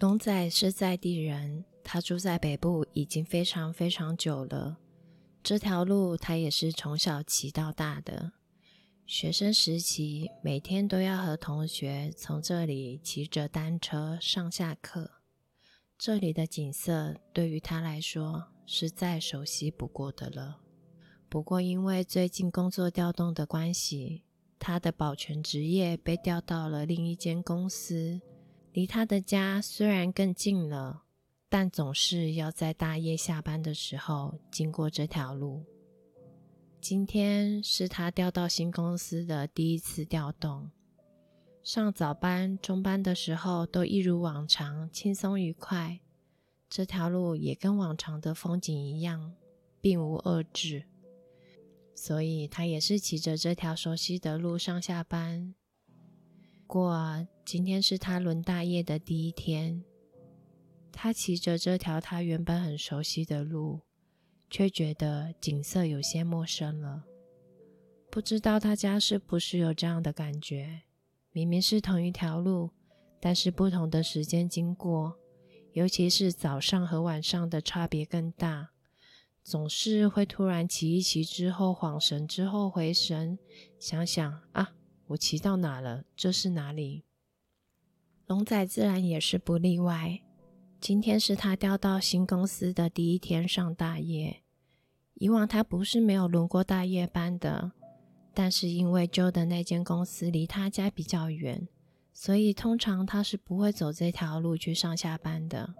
[0.00, 4.78] 龙仔是在地人，他住在北部已经非常非常久了。
[5.42, 8.30] 这条路他也是从小骑到大的。
[9.04, 15.10] 学生时期，每天都要和同学从这里骑着单车上下课。
[15.98, 20.60] 这里的景色对于他来说是再熟悉不过的了。
[21.28, 24.22] 不过，因为最近工作调动的关系，
[24.60, 28.20] 他的保全职业被调到了另一间公司，
[28.72, 31.02] 离他的家虽然更近了，
[31.48, 35.64] 但总是要在大夜下班的时候经过这条路。
[36.80, 40.70] 今天是他调到新公司的第一次调动。
[41.64, 45.98] 上早班、中班的时候都一如往常，轻松愉快。
[46.70, 49.34] 这条路也跟往常的风景一样，
[49.80, 50.84] 并无二致。
[51.94, 55.54] 所以他也是骑着这条熟悉的路上下班。
[56.66, 59.82] 过今天是他轮大夜的第一天，
[60.92, 63.80] 他骑着这条他原本很熟悉的路。
[64.50, 67.06] 却觉得景色有些陌生了。
[68.10, 70.82] 不知道大家是不是有这样的感觉？
[71.32, 72.72] 明明是同一条路，
[73.18, 75.16] 但是不同的时间经过，
[75.72, 78.72] 尤其是早上和晚上的差别更大。
[79.42, 83.38] 总是会突然骑一骑之后晃神，之后回神，
[83.78, 84.74] 想想啊，
[85.06, 86.04] 我骑到哪了？
[86.14, 87.04] 这是哪里？
[88.28, 90.20] 龙仔自然也是不例外。
[90.82, 94.42] 今天是他调到新公司的第一天上大夜。
[95.14, 97.72] 以往他不是没有轮过大夜班的，
[98.34, 101.66] 但是因为 Joe 的那间公司离他家比较远，
[102.12, 105.74] 所以通常他是不会走这条路去上下班的。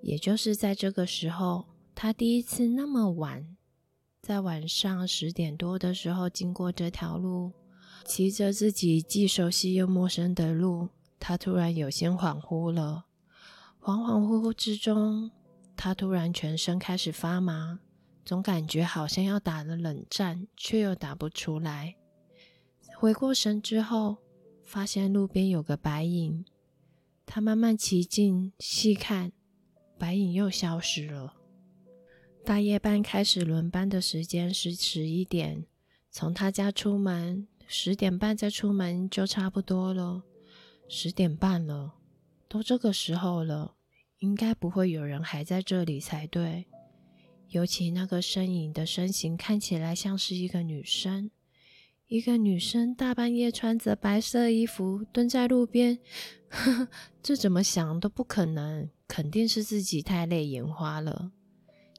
[0.00, 3.56] 也就是在这个时候，他第一次那么晚，
[4.20, 7.50] 在晚上十点多的时候经过这条路，
[8.04, 10.88] 骑着自己既熟悉又陌生的路，
[11.24, 13.04] 他突然有些恍惚了。
[13.80, 15.30] 恍恍惚惚之中，
[15.76, 17.78] 他突然全身开始发麻，
[18.24, 21.94] 总感觉好像要打了冷战，却又打不出来。
[22.98, 24.16] 回过神之后，
[24.64, 26.44] 发现路边有个白影，
[27.24, 29.30] 他慢慢骑近细看，
[29.96, 31.34] 白影又消失了。
[32.44, 35.66] 大夜班开始轮班的时间是十一点，
[36.10, 40.24] 从他家出门，十点半再出门就差不多了。
[40.88, 41.94] 十点半了。
[42.48, 43.74] 都这个时候了，
[44.18, 46.66] 应该不会有人还在这里才对。
[47.48, 51.30] 尤其那个身影的身形看起来像是一个女生，
[52.08, 55.98] 一个女生大半夜穿着白色衣服蹲在路边，
[56.48, 56.88] 呵呵
[57.22, 61.32] 这怎么想都不可能，肯定是自己太累眼花了。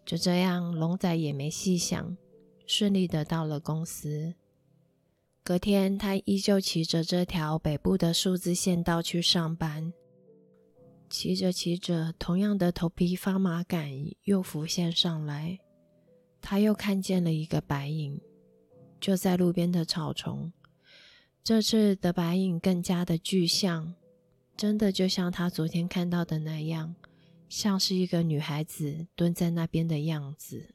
[0.06, 2.18] 就这样，龙仔也没细想，
[2.66, 4.36] 顺利的到了公司。
[5.46, 9.92] 隔天，他依旧骑着这条北部的数字线道去上班。
[11.10, 13.92] 骑着骑着，同样的头皮发麻感
[14.24, 15.60] 又浮现上来。
[16.42, 18.22] 他又看见了一个白影，
[19.02, 20.54] 就在路边的草丛。
[21.44, 23.94] 这次的白影更加的具象，
[24.56, 26.96] 真的就像他昨天看到的那样，
[27.50, 30.73] 像是一个女孩子蹲在那边的样子。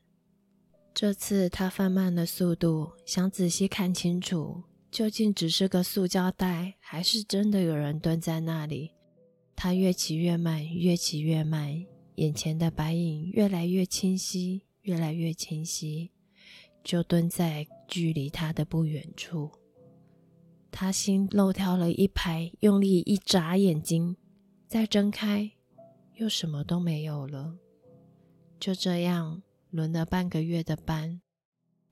[1.00, 8.91] 这次他放慢了速度，想仔细看清楚，究竟只是个塑胶袋，还是真的有人蹲在那里。
[9.54, 16.10] 他越骑越慢，越骑越慢，眼前的白影越来越清晰，越来越清晰，
[16.82, 19.53] 就蹲在距离他的不远处。
[20.72, 24.16] 他心漏跳了一拍，用力一眨眼睛，
[24.66, 25.48] 再睁开，
[26.16, 27.56] 又什么都没有了。
[28.58, 29.41] 就这样
[29.71, 31.21] 轮了半个月的班，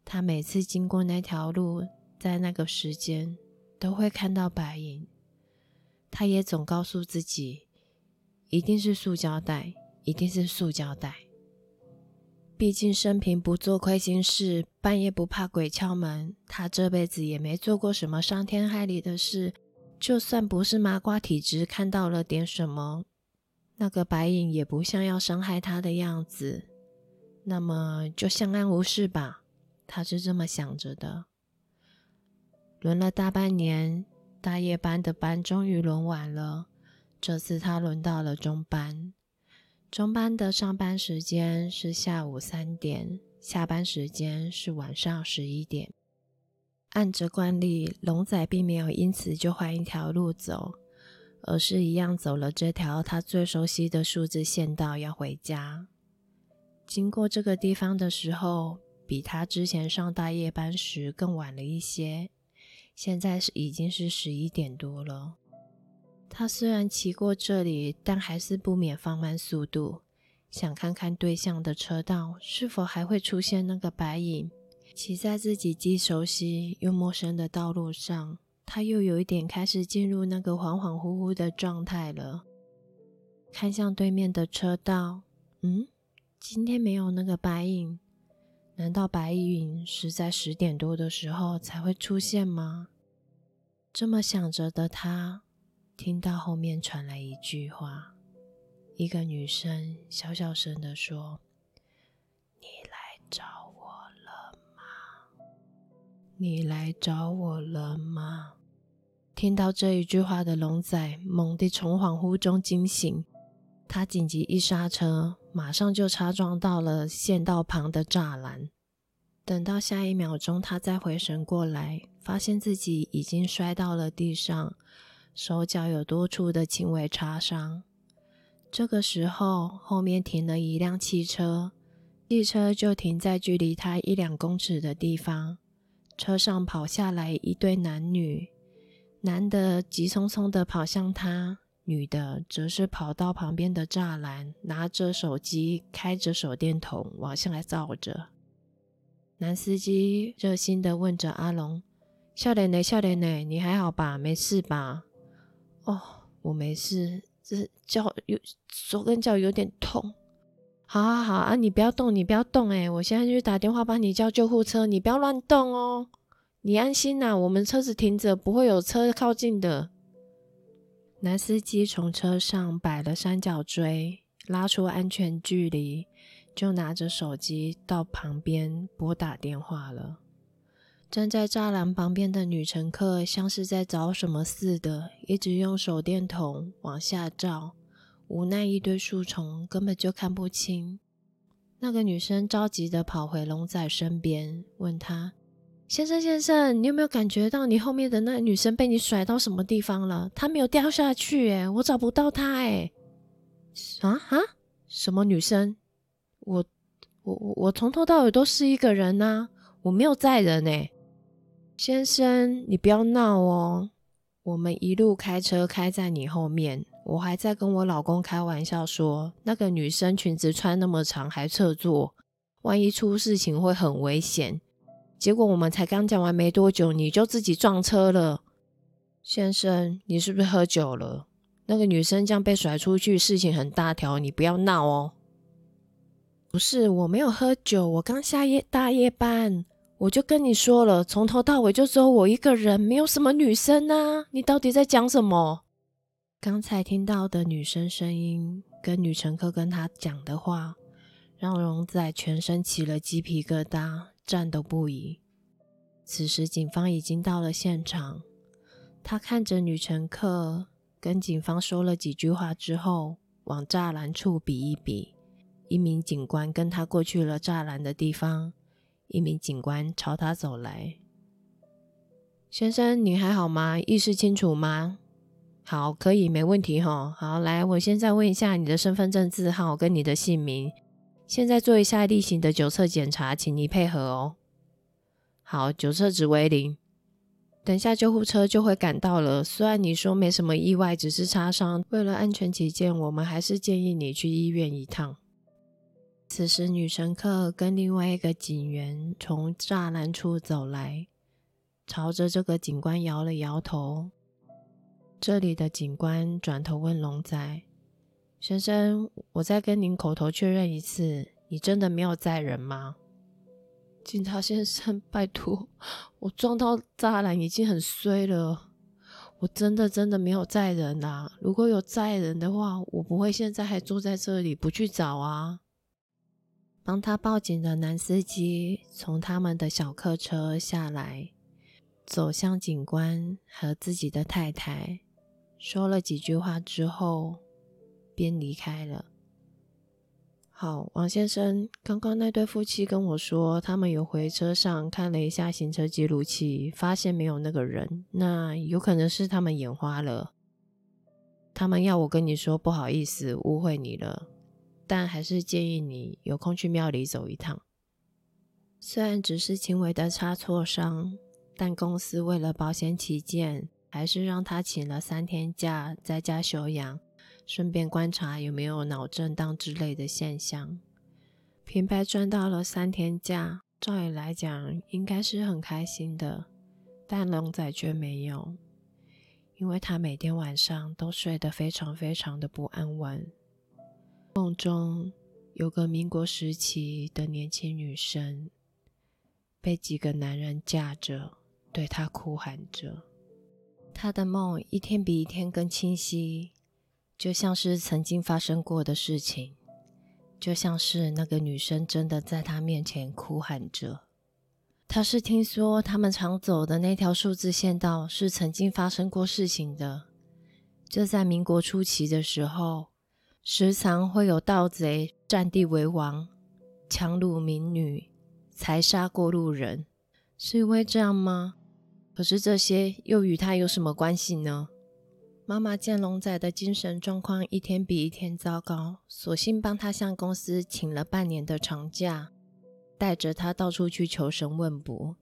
[0.05, 1.87] 他每次经过那条路，
[2.19, 3.37] 在那个时间
[3.79, 5.07] 都会看到白影。
[6.11, 7.63] 他也总告诉自己，
[8.49, 11.15] 一定是塑胶袋，一定是塑胶袋。
[12.57, 16.35] 毕竟生平不做亏心事，半夜不怕鬼敲门。
[16.47, 19.53] 他这辈子也没做过什么伤天害理的事。
[20.01, 23.05] 就算不是麻瓜体质，看到了点什么，
[23.77, 26.65] 那个白影也不像要伤害他的样子。
[27.49, 29.43] 那么就相安无事吧，
[29.87, 31.27] 他是这么想着的。
[32.81, 34.05] 轮了大半年。
[34.39, 36.67] 大夜班的班终于轮完了，
[37.21, 39.13] 这次他轮到了中班。
[39.91, 45.93] 中班的上班时间是下午三点，下班时间是晚上十一点。
[46.91, 50.75] 按着惯例，龙仔并没有因此就换一条路走，
[51.43, 55.89] 而是一样走了这条他最熟悉的数字线道要回家。
[56.87, 62.31] 经过这个地方的时候，比他之前上大夜班时更晚了一些。
[62.95, 65.35] 现在是已经是十一点多了。
[66.31, 70.03] 他虽然骑过这里，但还是不免放慢速度，
[70.51, 74.51] 想看看对向的车道是否还会出现那个白影。
[74.95, 82.45] 骑在自己既熟悉又陌生的道路上，他又有一点开始进入那个恍恍惚惚的状态了。
[83.53, 85.23] 看向对面的车道，
[85.61, 85.87] 嗯，
[86.49, 87.99] 今天没有那个白影。
[88.77, 92.87] 难道白影是在十点多的时候才会出现吗？
[93.93, 95.43] 这么想着的他，
[95.97, 98.15] 听到后面传来一句话，
[98.95, 101.41] 一个女生小小声的说
[102.63, 103.43] ：“你来找
[103.75, 103.83] 我
[104.25, 105.45] 了吗？
[106.37, 108.53] 你来找我了吗？”
[109.35, 113.25] 听到这一句话的龙仔猛地从恍惚中惊醒。
[113.89, 118.69] 他紧急一刹车，马上就擦撞到了县道旁的栅栏。
[119.43, 124.77] 等到下一秒钟，他再回神过来，发现自己已经摔到了地上，
[125.35, 127.83] 手脚有多处的轻微擦伤。
[128.71, 131.73] 这个时候，后面停了一辆汽车，
[132.29, 135.57] 汽车就停在距离他一两公尺的地方。
[136.19, 138.47] 车上跑下来一对男女，
[139.23, 141.61] 男的急匆匆的跑向他。
[141.89, 148.27] 女的则是跑到旁边的栅栏，拿着手机，开着手电筒往下来照着。
[149.39, 151.81] 男司机热心的问着阿龙
[152.35, 152.83] ：“笑脸呢？
[152.83, 153.45] 笑脸呢？
[153.45, 154.19] 你还好吧？
[154.19, 155.05] 没事吧
[155.85, 156.01] ？”“哦，
[156.43, 158.37] 我没事，这脚有
[158.69, 160.13] 手跟脚有点痛。
[160.87, 166.09] ”“好好好啊，你不要动，你不要动，哎，我现在去打电话帮你叫救护车，你不要乱动哦。
[166.63, 169.91] 你安心呐，我们车子停着，不会有车靠近的。”
[171.27, 176.07] 男司机从车上摆了三角锥，拉出安全距离，
[176.55, 180.21] 就拿着手机到旁边拨打电话了。
[181.11, 187.75] 站在栅栏旁边的女乘客像是在找什么似的，一直用手电筒往下照，
[188.29, 191.01] 无奈一堆树丛根本就看不清。
[191.81, 195.33] 那个女生着急的跑回龙仔身边，问他。
[195.89, 200.29] 先生，先生，你有没有感觉到你后面的那女生被你甩到什么地方了？
[200.35, 202.91] 她没有掉下去，哎，我找不到她，哎，
[204.01, 204.37] 啊啊，
[204.89, 205.77] 什么女生？
[206.41, 206.65] 我
[207.23, 209.49] 我我我从头到尾都是一个人呐，
[209.83, 210.91] 我没有载人哎。
[211.77, 213.91] 先生，你不要闹哦，
[214.43, 222.13] 我们一路开车开在你后面，我还在跟我老公开玩笑说，那个女生裙子穿那么长还侧坐，
[222.63, 224.61] 万一出事情会很危险。
[225.19, 228.43] 结果我们才刚讲完没多久，你就自己撞车了，
[229.23, 231.27] 先生，你是不是喝酒了？
[231.67, 235.13] 那个女生这样被甩出去，事情很大条，你不要闹哦。
[236.49, 239.65] 不是，我没有喝酒，我刚下夜大夜班，
[239.99, 244.27] 我就跟你说了，从头到尾就只有我一个人，没有什么女生啊。
[244.31, 245.65] 你到底在讲什么？
[246.41, 250.77] 刚才听到的女生声音跟女乘客跟他讲的话，
[251.37, 254.03] 让荣仔全身起了鸡皮疙瘩。
[254.27, 255.21] 战斗不已。
[256.05, 258.23] 此时，警方已经到了现场。
[259.03, 260.67] 他看着女乘客，
[261.01, 265.15] 跟警方说了几句话之后，往栅栏处比一比。
[265.69, 268.53] 一名警官跟他过去了栅栏的地方。
[269.09, 270.97] 一名警官朝他走来
[272.51, 273.79] ：“先生，你还好吗？
[273.81, 274.99] 意识清楚吗？
[275.65, 277.15] 好，可以，没问题哈。
[277.17, 280.71] 好，来，我现在问一下你的身份证字号跟你的姓名。”
[281.27, 284.37] 现在做一下例行的酒测检查，请你配合哦。
[285.43, 286.77] 好，酒测值为零。
[287.65, 289.43] 等下救护车就会赶到了。
[289.43, 295.17] 虽然你说没什么意外，只是擦伤，为了安全起见，我们还是建议你去医院一趟。
[296.29, 301.09] 此时，女乘客跟另外一个警员从栅栏处走来，
[301.89, 304.11] 朝着这个警官摇了摇头。
[305.21, 307.63] 这里的警官转头问龙仔。
[308.39, 312.97] 先生，我再跟您口头确认一次，你真的没有载人吗？
[314.05, 315.69] 警察先生，拜托，
[316.21, 318.69] 我撞到栅栏已经很衰了，
[319.41, 321.33] 我真的真的没有载人啊！
[321.41, 325.59] 如果有载人的话，我不会现在还坐在这里不去找啊。
[326.85, 331.33] 帮他报警的男司机从他们的小客车下来，
[332.07, 335.01] 走向警官和自己的太太，
[335.59, 337.46] 说了几句话之后。
[338.17, 339.05] 便离开了。
[340.51, 348.07] 好，王先生，刚刚那对夫妻跟我说，他们有回车上看了一下行车记录器，发现没有那个人。
[348.11, 350.33] 那有可能是他们眼花了。
[351.53, 354.27] 他们要我跟你说，不好意思，误会你了。
[354.87, 357.61] 但还是建议你有空去庙里走一趟。
[358.81, 361.19] 虽然只是轻微的擦挫伤，
[361.55, 363.69] 但公司为了保险起见。
[363.89, 367.01] 还是让他请了三天假在家休养，
[367.47, 370.81] 顺便观察有没有脑震荡之类的现象。
[371.65, 376.47] 平白赚到了三天假，照理来讲应该是很开心的，
[377.09, 378.57] 但龙仔却没有，
[379.57, 383.31] 因为他每天晚上都睡得非常非常的不安稳。
[384.35, 385.13] 梦中
[385.55, 388.51] 有个民国时期的年轻女生，
[389.61, 391.39] 被几个男人架着，
[391.73, 393.03] 对他哭喊着。
[393.95, 396.53] 他的梦一天比一天更清晰，
[397.19, 399.57] 就像是曾经发生过的事情。
[400.39, 404.01] 就像是那个女生真的在他面前哭喊着。
[404.87, 410.03] 他是听说他们常走的那条数字线道是曾经发生过事情的。
[410.89, 412.89] 就在民国初期的时候，
[413.43, 416.29] 时常会有盗贼占地为王，
[416.89, 418.11] 强掳民女，
[418.53, 419.87] 才杀过路人，
[420.39, 421.55] 是因为这样吗？
[422.15, 424.69] 可是这些又与他有什么关系呢？
[425.49, 432.33] 妈妈见龙仔的精神状况一天比一天糟糕，索性帮他向公司请了半年的长假，
[432.99, 435.15] 带着他到处去求神问卜。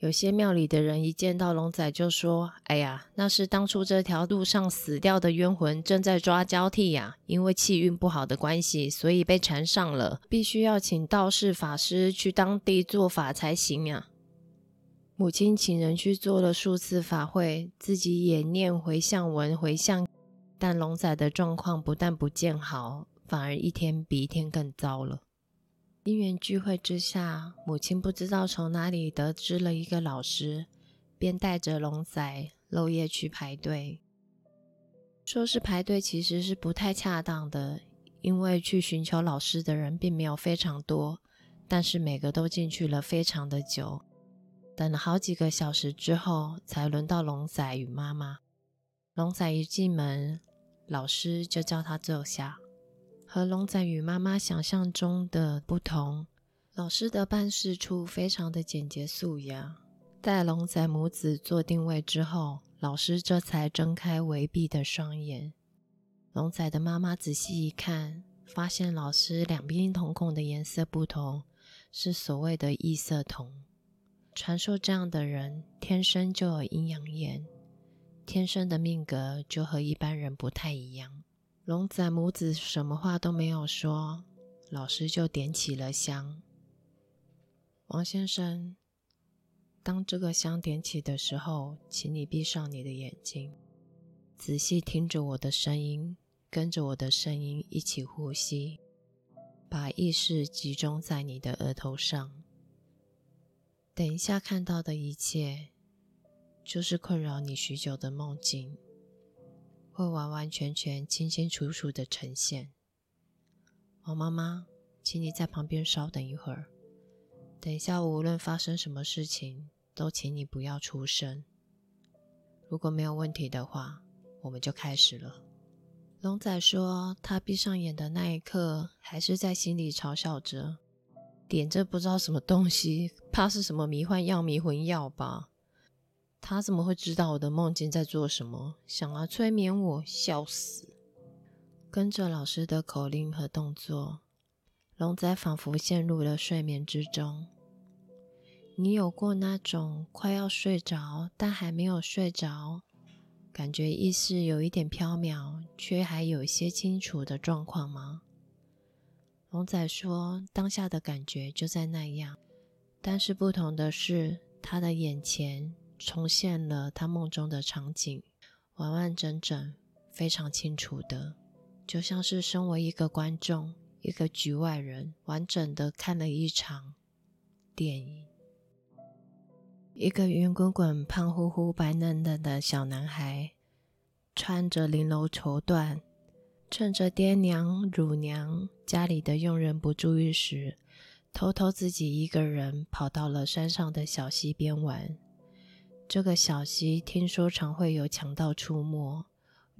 [0.00, 14.08] 有些庙里的人一见到龙仔就说：“哎呀，那是当初这条路上死掉的冤魂正在抓交替呀，因为气运不好的关系，所以被缠上了，必须要请道士法师去当地做法才行啊。”
[15.16, 20.08] 母亲请人去做了数次法会，自己也念回向文回向，
[20.58, 25.20] 但龙仔的状况不但不见好，反而一天比一天更糟了。
[26.02, 30.66] 因缘聚会之下，母亲不知道从哪里得知了一个老师，
[31.16, 34.00] 便带着龙仔漏夜去排队。
[35.24, 37.80] 说是排队，其实是不太恰当的，
[38.20, 41.20] 因为去寻求老师的人并没有非常多，
[41.68, 44.02] 但是每个都进去了非常的久。
[44.76, 48.38] 等了好几个小时之后，才轮到龙仔与妈妈。
[49.14, 50.40] 龙仔一进门，
[50.88, 52.58] 老师就叫他坐下。
[53.24, 56.26] 和龙仔与妈妈想象中的不同，
[56.74, 59.76] 老师的办事处非常的简洁素雅。
[60.20, 65.52] 待龙仔母子做定位之后，老师这才睁开微闭的双眼。
[66.32, 71.44] 龙仔的妈妈仔细一看，发现老师两边瞳孔的颜色不同，
[71.92, 73.64] 是所谓的异色瞳。
[74.34, 77.46] 传说这样的人天生就有阴阳眼，
[78.26, 81.22] 天生的命格就和一般人不太一样。
[81.64, 84.24] 龙仔母子什么话都没有说，
[84.70, 86.42] 老师就点起了香。
[87.86, 88.74] 王先生，
[89.84, 93.54] 当这个香点起的时候，请你闭上你的眼睛，
[94.36, 96.16] 仔细听着我的声音，
[96.50, 98.80] 跟着我的声音一起呼吸，
[99.68, 102.43] 把意识集中在你的额头上。
[103.96, 105.68] 等一下看到的一切，
[106.64, 108.76] 就是困扰你许久的梦境，
[109.92, 112.72] 会完完全全、清清楚楚的呈现。
[114.02, 114.66] 王妈妈，
[115.04, 116.66] 请你在旁边稍等一会儿。
[117.60, 121.44] 等一下，无论发生什么事情，都请你不要出声。
[122.68, 124.02] 如果没有问题的话，
[124.42, 125.40] 我们就开始了。
[126.20, 130.78] 龙仔说，他闭上眼的那一刻，还是在心里嘲笑着。
[131.54, 135.48] 点这不知道什么东西，怕是什么迷幻药、迷魂药吧？
[136.40, 138.74] 他怎么会知道我的梦境在做什么？
[138.88, 140.02] 想要催眠我？
[140.04, 140.88] 笑死！
[141.92, 144.18] 跟着老师的口令和动作，
[144.96, 147.46] 龙仔仿佛陷入了睡眠之中。
[148.76, 152.82] 你有过那种快要睡着但还没有睡着，
[153.52, 158.22] 感觉意识有一点飘渺，却还有一些清楚的状况吗？
[159.54, 162.36] 龙仔说：“当下的感觉就在那样，
[163.00, 168.20] 但是不同的是，他的眼前重现了他梦中的场景，
[168.74, 169.72] 完完整整、
[170.10, 171.36] 非常清楚的，
[171.86, 176.92] 就像是身为一个观众、一个局外人，完整的看了一场
[177.76, 178.26] 电影。
[179.92, 183.52] 一个圆滚滚、胖乎乎、白嫩嫩的小男孩，
[184.34, 186.00] 穿着绫罗绸缎。”
[186.70, 190.76] 趁着爹娘、乳娘家里的佣人不注意时，
[191.32, 195.16] 偷偷自己一个人跑到了山上的小溪边玩。
[196.08, 199.24] 这个小溪听说常会有强盗出没，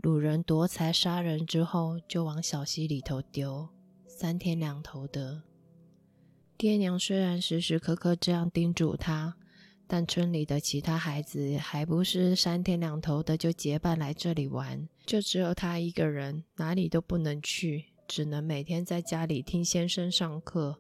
[0.00, 3.69] 掳人夺财、杀人之后就往小溪里头丢，
[4.07, 5.43] 三天两头的。
[6.57, 9.37] 爹娘虽然时时刻刻这样叮嘱他。
[9.87, 20.79] 但村里的其他孩子还不是三天两头的就结伴来这里玩，就只有他一个人，哪里都不能去，只能每天在家里听先生上课。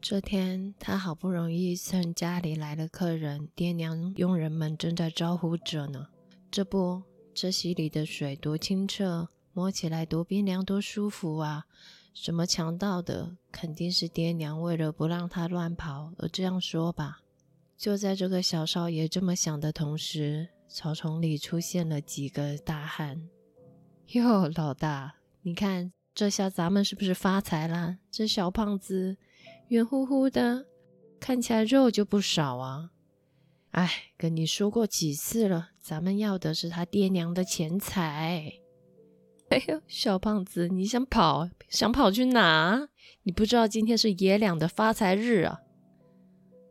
[0.00, 6.06] 这天，他好不容易趁家里来了客人，爹娘佣人们正在招呼着呢，
[6.50, 7.02] 这不，
[7.34, 11.64] 这溪里的水多清澈，摸起来多冰凉，多舒服啊！
[12.14, 17.20] 什么强盗的，肯定是爹娘为了不让他乱跑而这样说吧。
[17.76, 23.28] 就在这个小少爷这么想的同时，草丛里出现了几个大汉。
[24.12, 27.98] 哟，老大，你看这下咱们是不是发财啦？
[28.10, 29.16] 这小胖子
[29.68, 30.66] 圆乎乎的，
[31.20, 32.90] 看起来肉就不少啊！
[33.72, 38.52] 哎，跟你说过几次了，咱们要的是他爹娘的钱财。
[39.50, 41.50] 哎呦，小胖子，你想跑？
[41.68, 42.88] 想跑去哪？
[43.24, 45.60] 你不知道今天是爷俩的发财日啊！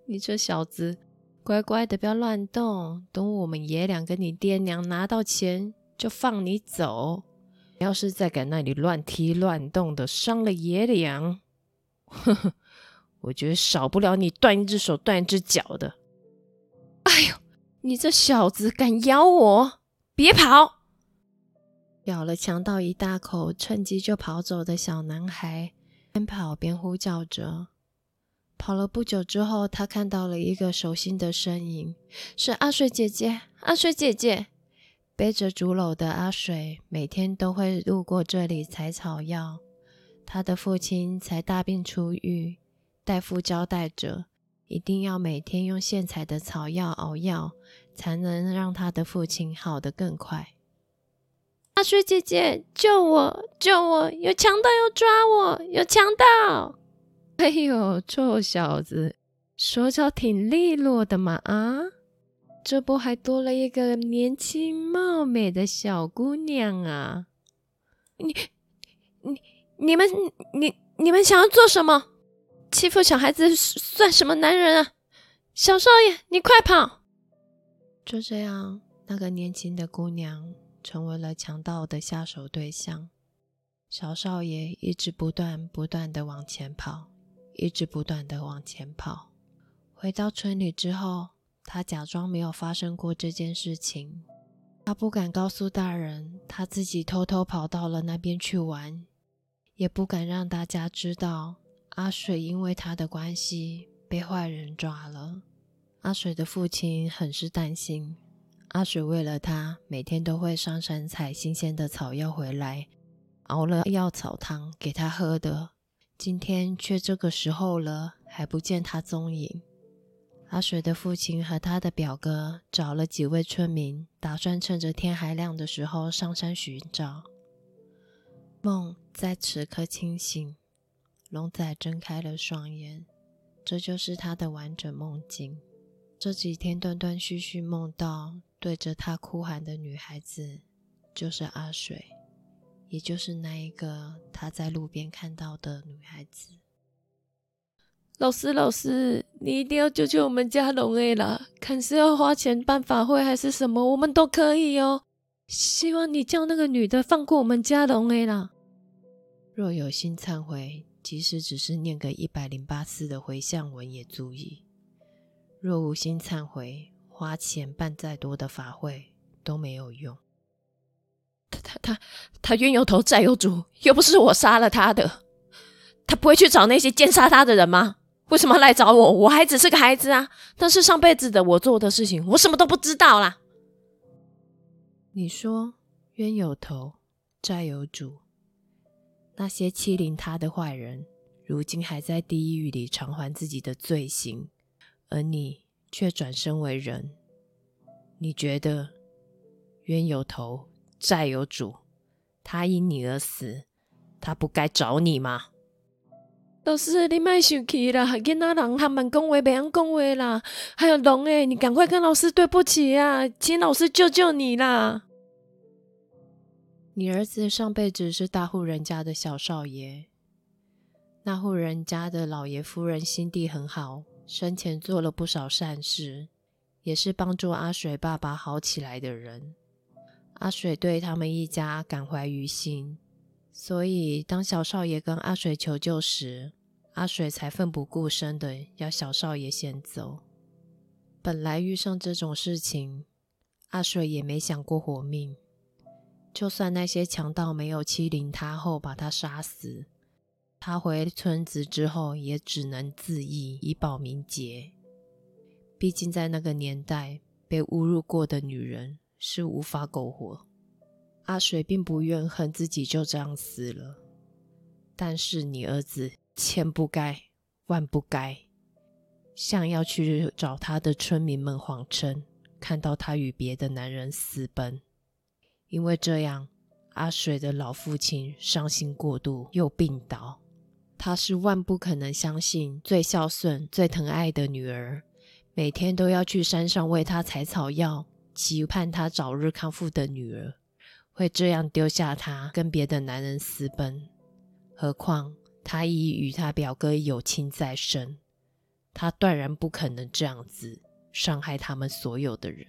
[0.07, 0.97] 你这小子，
[1.43, 3.05] 乖乖的，不要乱动。
[3.11, 7.23] 等我们爷俩跟你爹娘拿到钱，就放你走。
[7.79, 11.41] 要是再敢那里乱踢乱动的，伤了爷俩，
[12.05, 12.53] 呵呵，
[13.21, 15.95] 我觉得少不了你断一只手、断一只脚的。
[17.03, 17.35] 哎呦，
[17.81, 19.79] 你这小子敢咬我，
[20.13, 20.83] 别跑！
[22.03, 25.73] 咬了强盗一大口，趁机就跑走的小男孩，
[26.11, 27.69] 边跑边呼叫着。
[28.65, 31.95] 跑了不久之后，他看到了一个熟悉的身影，
[32.35, 33.41] 是阿水姐姐。
[33.59, 34.47] 阿水姐姐
[35.15, 39.59] 背着竹篓的阿水，每天都会路过这里采草药。
[40.25, 42.57] 他的父亲才大病初愈，
[43.03, 44.25] 大夫交代着，
[44.65, 47.51] 一定要每天用现采的草药熬药，
[47.93, 50.55] 才能让他的父亲好得更快。
[51.75, 53.45] 阿水姐姐，救我！
[53.59, 54.11] 救我！
[54.11, 55.61] 有强盗要抓我！
[55.71, 56.79] 有强盗！
[57.37, 59.15] 哎呦，臭小子，
[59.57, 61.81] 手脚挺利落的嘛啊！
[62.63, 67.27] 这不还多了一个年轻貌美的小姑娘啊！
[68.17, 68.33] 你、
[69.21, 69.41] 你、
[69.77, 70.07] 你们、
[70.53, 72.07] 你、你们想要做什么？
[72.71, 74.93] 欺负小孩子算什么男人啊？
[75.53, 77.01] 小少爷，你快跑！
[78.05, 83.09] 就这样，那个年轻的姑娘成为了强盗的下手对象。
[83.89, 87.11] 小少爷一直不断、不断的往前跑。
[87.57, 89.31] 一直不断的往前跑，
[89.93, 91.29] 回到村里之后，
[91.63, 94.23] 他假装没有发生过这件事情。
[94.85, 99.05] 他不敢告诉大人，他自己偷偷跑到了那边去玩，
[99.75, 101.55] 也不敢让大家知道
[101.95, 105.41] 阿水因为他的关系被坏人抓了。
[106.01, 108.15] 阿水的父亲很是担心，
[108.69, 112.87] 阿水为了他，每天都会上山采新鲜的草药回来，
[113.43, 115.74] 熬了药草汤给他喝的。
[116.17, 119.61] 今天却这个时候了，还不见他踪影。
[120.49, 127.23] 阿水的父亲和他的表哥找了几位村民，打算趁着天还亮的时候上山寻找。
[128.61, 130.55] 梦在此刻清醒，
[131.29, 133.05] 龙仔睁开了双眼，
[133.65, 135.59] 这就是他的完整梦境。
[136.17, 140.61] 这几天断断续续梦到对着他哭喊的女孩子，
[141.13, 142.14] 就是阿水。
[142.89, 146.49] 也就是那一个他在路边看到的女孩子。
[148.17, 151.47] 老师，老师，你一定要救救我们家龙 A 啦！
[151.59, 155.03] 看是要花钱办法会还是什么，我们都可以哦。
[155.47, 158.51] 希望你叫那个女的放过我们家龙 A 啦。
[159.53, 164.63] 若有心忏悔，即使只是念个一百零八次的回向文也足矣；
[165.59, 170.17] 若无心忏悔，花钱办再多的法会都没有用。
[171.63, 171.99] 他他
[172.41, 175.23] 他冤有头债有主，又不是我杀了他的，
[176.07, 177.97] 他不会去找那些奸杀他的人吗？
[178.29, 179.11] 为什么来找我？
[179.11, 180.29] 我还只是个孩子啊！
[180.57, 183.37] 但是上辈子的我做的事情，我什么都不知道啦。
[185.11, 185.75] 你说
[186.15, 186.93] 冤有头
[187.41, 188.17] 债有主，
[189.35, 191.05] 那些欺凌他的坏人，
[191.45, 194.49] 如今还在地狱里偿还自己的罪行，
[195.09, 197.11] 而你却转生为人，
[198.17, 198.89] 你觉得
[199.83, 200.67] 冤有头？
[201.05, 201.75] 债有主，
[202.43, 203.65] 他因你而死，
[204.19, 205.49] 他不该找你吗？
[206.63, 208.07] 老师，你卖生气啦！
[208.15, 210.41] 囡仔人他们恭维，别人恭维啦。
[210.75, 215.03] 还有龙诶，你赶快跟老师对不起啊，请老师救救你啦！
[216.95, 220.05] 你儿子上辈子是大户人家的小少爷，
[221.21, 226.29] 那户人家的老爷夫人心地很好，生前做了不少善事，
[226.81, 229.53] 也是帮助阿水爸爸好起来的人。
[230.35, 232.97] 阿水对他们一家感怀于心，
[233.53, 236.51] 所以当小少爷跟阿水求救时，
[236.93, 240.19] 阿水才奋不顾身的要小少爷先走。
[241.21, 243.05] 本来遇上这种事情，
[243.69, 245.35] 阿水也没想过活命。
[246.33, 249.85] 就算那些强盗没有欺凌他后把他杀死，
[250.59, 254.73] 他回村子之后也只能自缢以保名节。
[255.77, 258.99] 毕竟在那个年代，被侮辱过的女人。
[259.27, 260.39] 是无法苟活。
[261.23, 263.97] 阿水并不怨恨自己就这样死了，
[264.95, 267.19] 但是你儿子千不该
[267.65, 268.37] 万不该
[269.33, 272.23] 向要去找他的村民们谎称
[272.59, 274.79] 看到他与别的男人私奔，
[275.69, 276.47] 因为这样
[276.93, 280.39] 阿水的老父亲伤心过度又病倒。
[280.99, 285.01] 他是万不可能相信最孝顺、最疼爱的女儿，
[285.55, 290.53] 每天都要去山上为他采草药，期盼他早日康复的女儿，
[291.13, 294.09] 会这样丢下他跟别的男人私奔。
[294.75, 298.19] 何况他已与他表哥有亲在身，
[298.93, 300.81] 他断然不可能这样子
[301.13, 302.67] 伤害他们所有的人。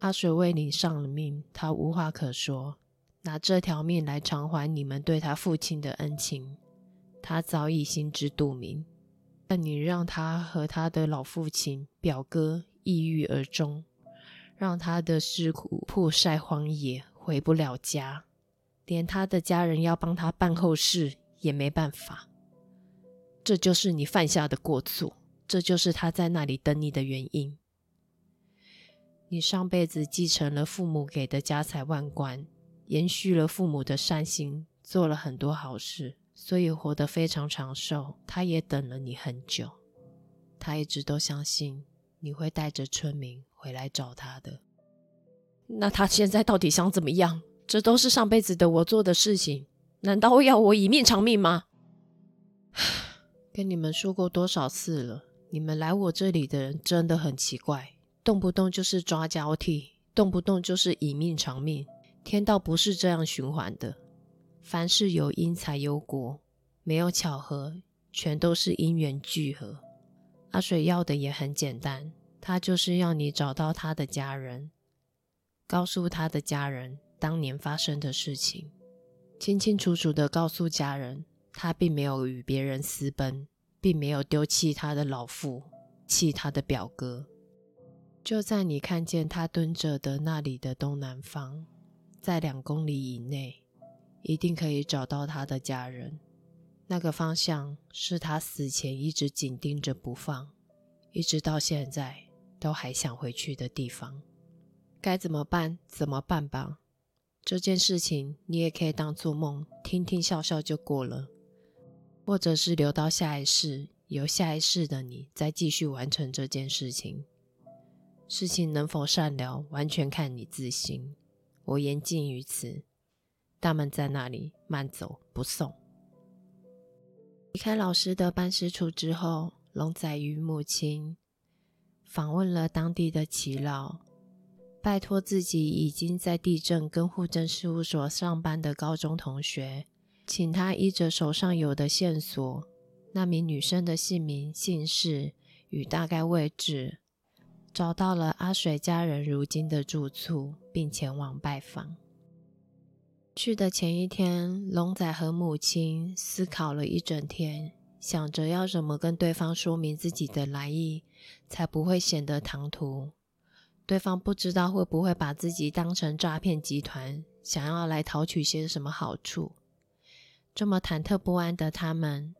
[0.00, 2.76] 阿水为你上了命，他无话可说，
[3.22, 6.56] 拿这条命来偿还你们对他父亲的恩情。
[7.22, 8.84] 他早已心知肚明，
[9.46, 13.84] 但你让他和他的老父亲、表哥抑郁而终，
[14.60, 18.26] 让他的尸骨曝晒荒野，回不了家，
[18.84, 22.28] 连他的家人要帮他办后事也没办法。
[23.42, 25.16] 这就是你犯下的过错，
[25.48, 27.56] 这就是他在那里等你的原因。
[29.30, 32.46] 你上辈子继承了父母给的家财万贯，
[32.88, 36.18] 延续了父母的善心，做了很多好事。
[36.34, 39.70] 所以活得非常长寿，他也等了你很久，
[40.58, 41.82] 他一直都相信
[42.20, 44.60] 你会带着村民回来找他的。
[45.66, 47.42] 那他现在到底想怎么样？
[47.66, 49.66] 这都是上辈子的我做的事情，
[50.00, 51.64] 难道要我以命偿命吗？
[53.54, 61.86] 跟你们说过多少次了，你们来我这里的人真的很奇怪，动不动就是抓交替，动不动就是以命偿命，
[62.24, 63.96] 天道不是这样循环的。
[64.62, 66.40] 凡事有因才有果，
[66.82, 69.78] 没有巧合，全都是因缘聚合。
[70.50, 74.70] 阿水要的也很简单，他就是要你找到他的家人，
[75.66, 78.70] 告诉他的家人当年发生的事情，
[79.38, 83.46] 清清楚楚的告诉家人，他并没有与别人私奔，
[83.80, 85.62] 并没有丢弃他的老父，
[86.06, 87.26] 弃他的表哥。
[88.22, 91.66] 就在你看见他蹲着的那里的东南方，
[92.20, 93.62] 在两公里以内。
[94.22, 96.20] 一定可以找到他的家人。
[96.90, 100.50] 那个方向是他死前一直紧盯着不放，
[101.12, 102.24] 一直到现在
[102.58, 104.20] 都还想回去的地方。
[105.00, 105.78] 该怎么办？
[105.86, 106.80] 怎么办吧？
[107.44, 111.28] 这件事情你也可以当做梦，听听笑笑就过了，
[112.24, 117.24] 或者是留到下一世，由下一世的你再继续完成这件事情。
[118.26, 121.14] 事情能否善了，完全看你自心。
[121.66, 122.82] 我言尽于此。
[123.60, 125.72] 大门在那里，慢走不送。
[127.52, 131.16] 离开老师的办事处之后，龙仔与母亲
[132.04, 133.98] 访问了当地的耆老，
[134.80, 139.84] 拜托自己已经在地震跟户政事务所上班的高中同学，
[140.28, 142.62] 请他依着手上有的线索，
[143.12, 145.32] 那名女生的姓名、姓氏
[145.70, 146.98] 与大概位置，
[147.74, 151.96] 找到了阿水家人如今的住处，并前往拜访。
[153.42, 161.02] 去的前一天，龙仔和母亲思考了一整天，想着要怎么跟对方说明自己的来意，
[161.48, 163.12] 才不会显得唐突。
[163.86, 169.52] 对方不知道会不会把自己当成诈骗集团，想要来讨取些什么好处。
[170.54, 172.34] 这么忐忑不安的他们，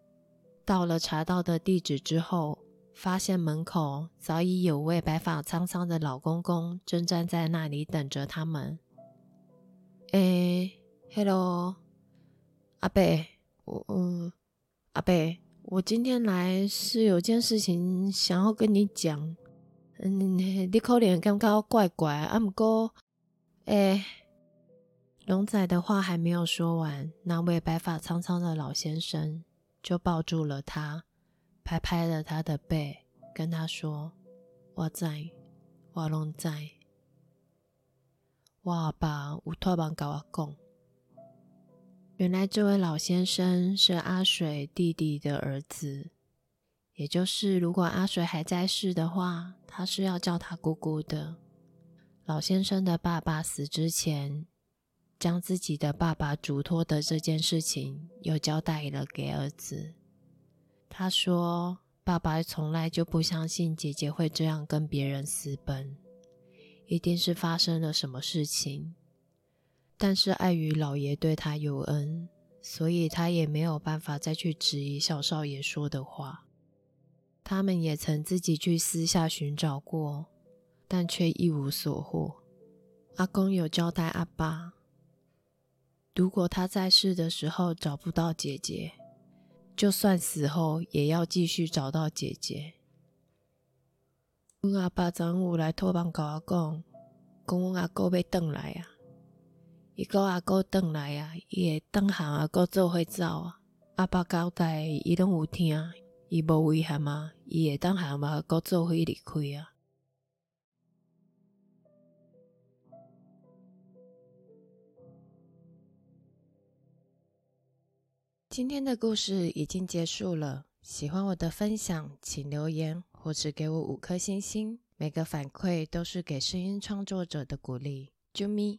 [0.67, 2.59] 到了查到的地址之后，
[2.93, 8.79] 发现门口早已有位白发苍苍的老公公正站在那里等着他们。
[10.13, 10.77] 诶。
[11.13, 11.75] Hello，
[12.79, 13.27] 阿贝，
[13.65, 14.33] 我嗯，
[14.93, 19.37] 阿贝，我今天来是有件事情想要跟你讲。
[19.99, 22.95] 嗯，你可能感觉怪怪，啊，不过，
[23.65, 24.05] 诶，
[25.27, 29.43] 龙仔的话还没有说完，那位白发苍苍的老先生
[29.83, 31.03] 就抱住了他，
[31.65, 32.99] 拍拍了他的背，
[33.35, 34.13] 跟他说
[34.75, 35.29] ：“我在，
[35.93, 36.49] 我龙仔，
[38.63, 40.55] 我阿爸有托梦跟我讲。”
[42.21, 46.11] 原来这位老先生是阿水弟弟的儿子，
[46.97, 51.37] 也就是如果阿水还在世的话，他是要叫他姑姑的。
[52.27, 54.45] 老先生的爸爸死之前，
[55.19, 59.95] 将自己的爸爸嘱托的这件事情又交代了给儿子。
[60.91, 65.97] 他说：“爸爸从来就不相信姐姐会这样跟别人私奔，
[66.87, 68.95] 一定是发生了什么事情。”
[70.03, 72.27] 但是碍于老爷对他有恩，
[72.63, 76.47] 所以他也没有办法再去质疑小少爷说的话。
[77.45, 80.25] 他们也曾自己去私下寻找过，
[80.89, 82.37] 但却一无所获。
[83.17, 84.73] 阿公有交代阿爸，
[86.15, 88.93] 如果他在世的时候找不到姐姐，
[89.77, 92.73] 就算死后也要继续找到姐姐。
[94.63, 96.85] 阮阿爸昨午来托梦甲我讲，
[97.47, 99.00] 讲阮阿哥要转来啊！
[100.01, 103.61] 伊个阿哥转来啊，伊会转行阿哥做伙走啊。
[103.97, 105.93] 阿爸交代伊拢有听，
[106.31, 109.75] 伊无遗憾啊，伊会转行阿哥做伙离开啊。
[118.49, 120.65] 今天的故事已经结束了。
[120.81, 124.79] 喜欢我的分享，请留言或是给我五颗星星。
[124.97, 128.15] 每个反馈都是给声音创作者的鼓励。
[128.33, 128.69] 啾咪。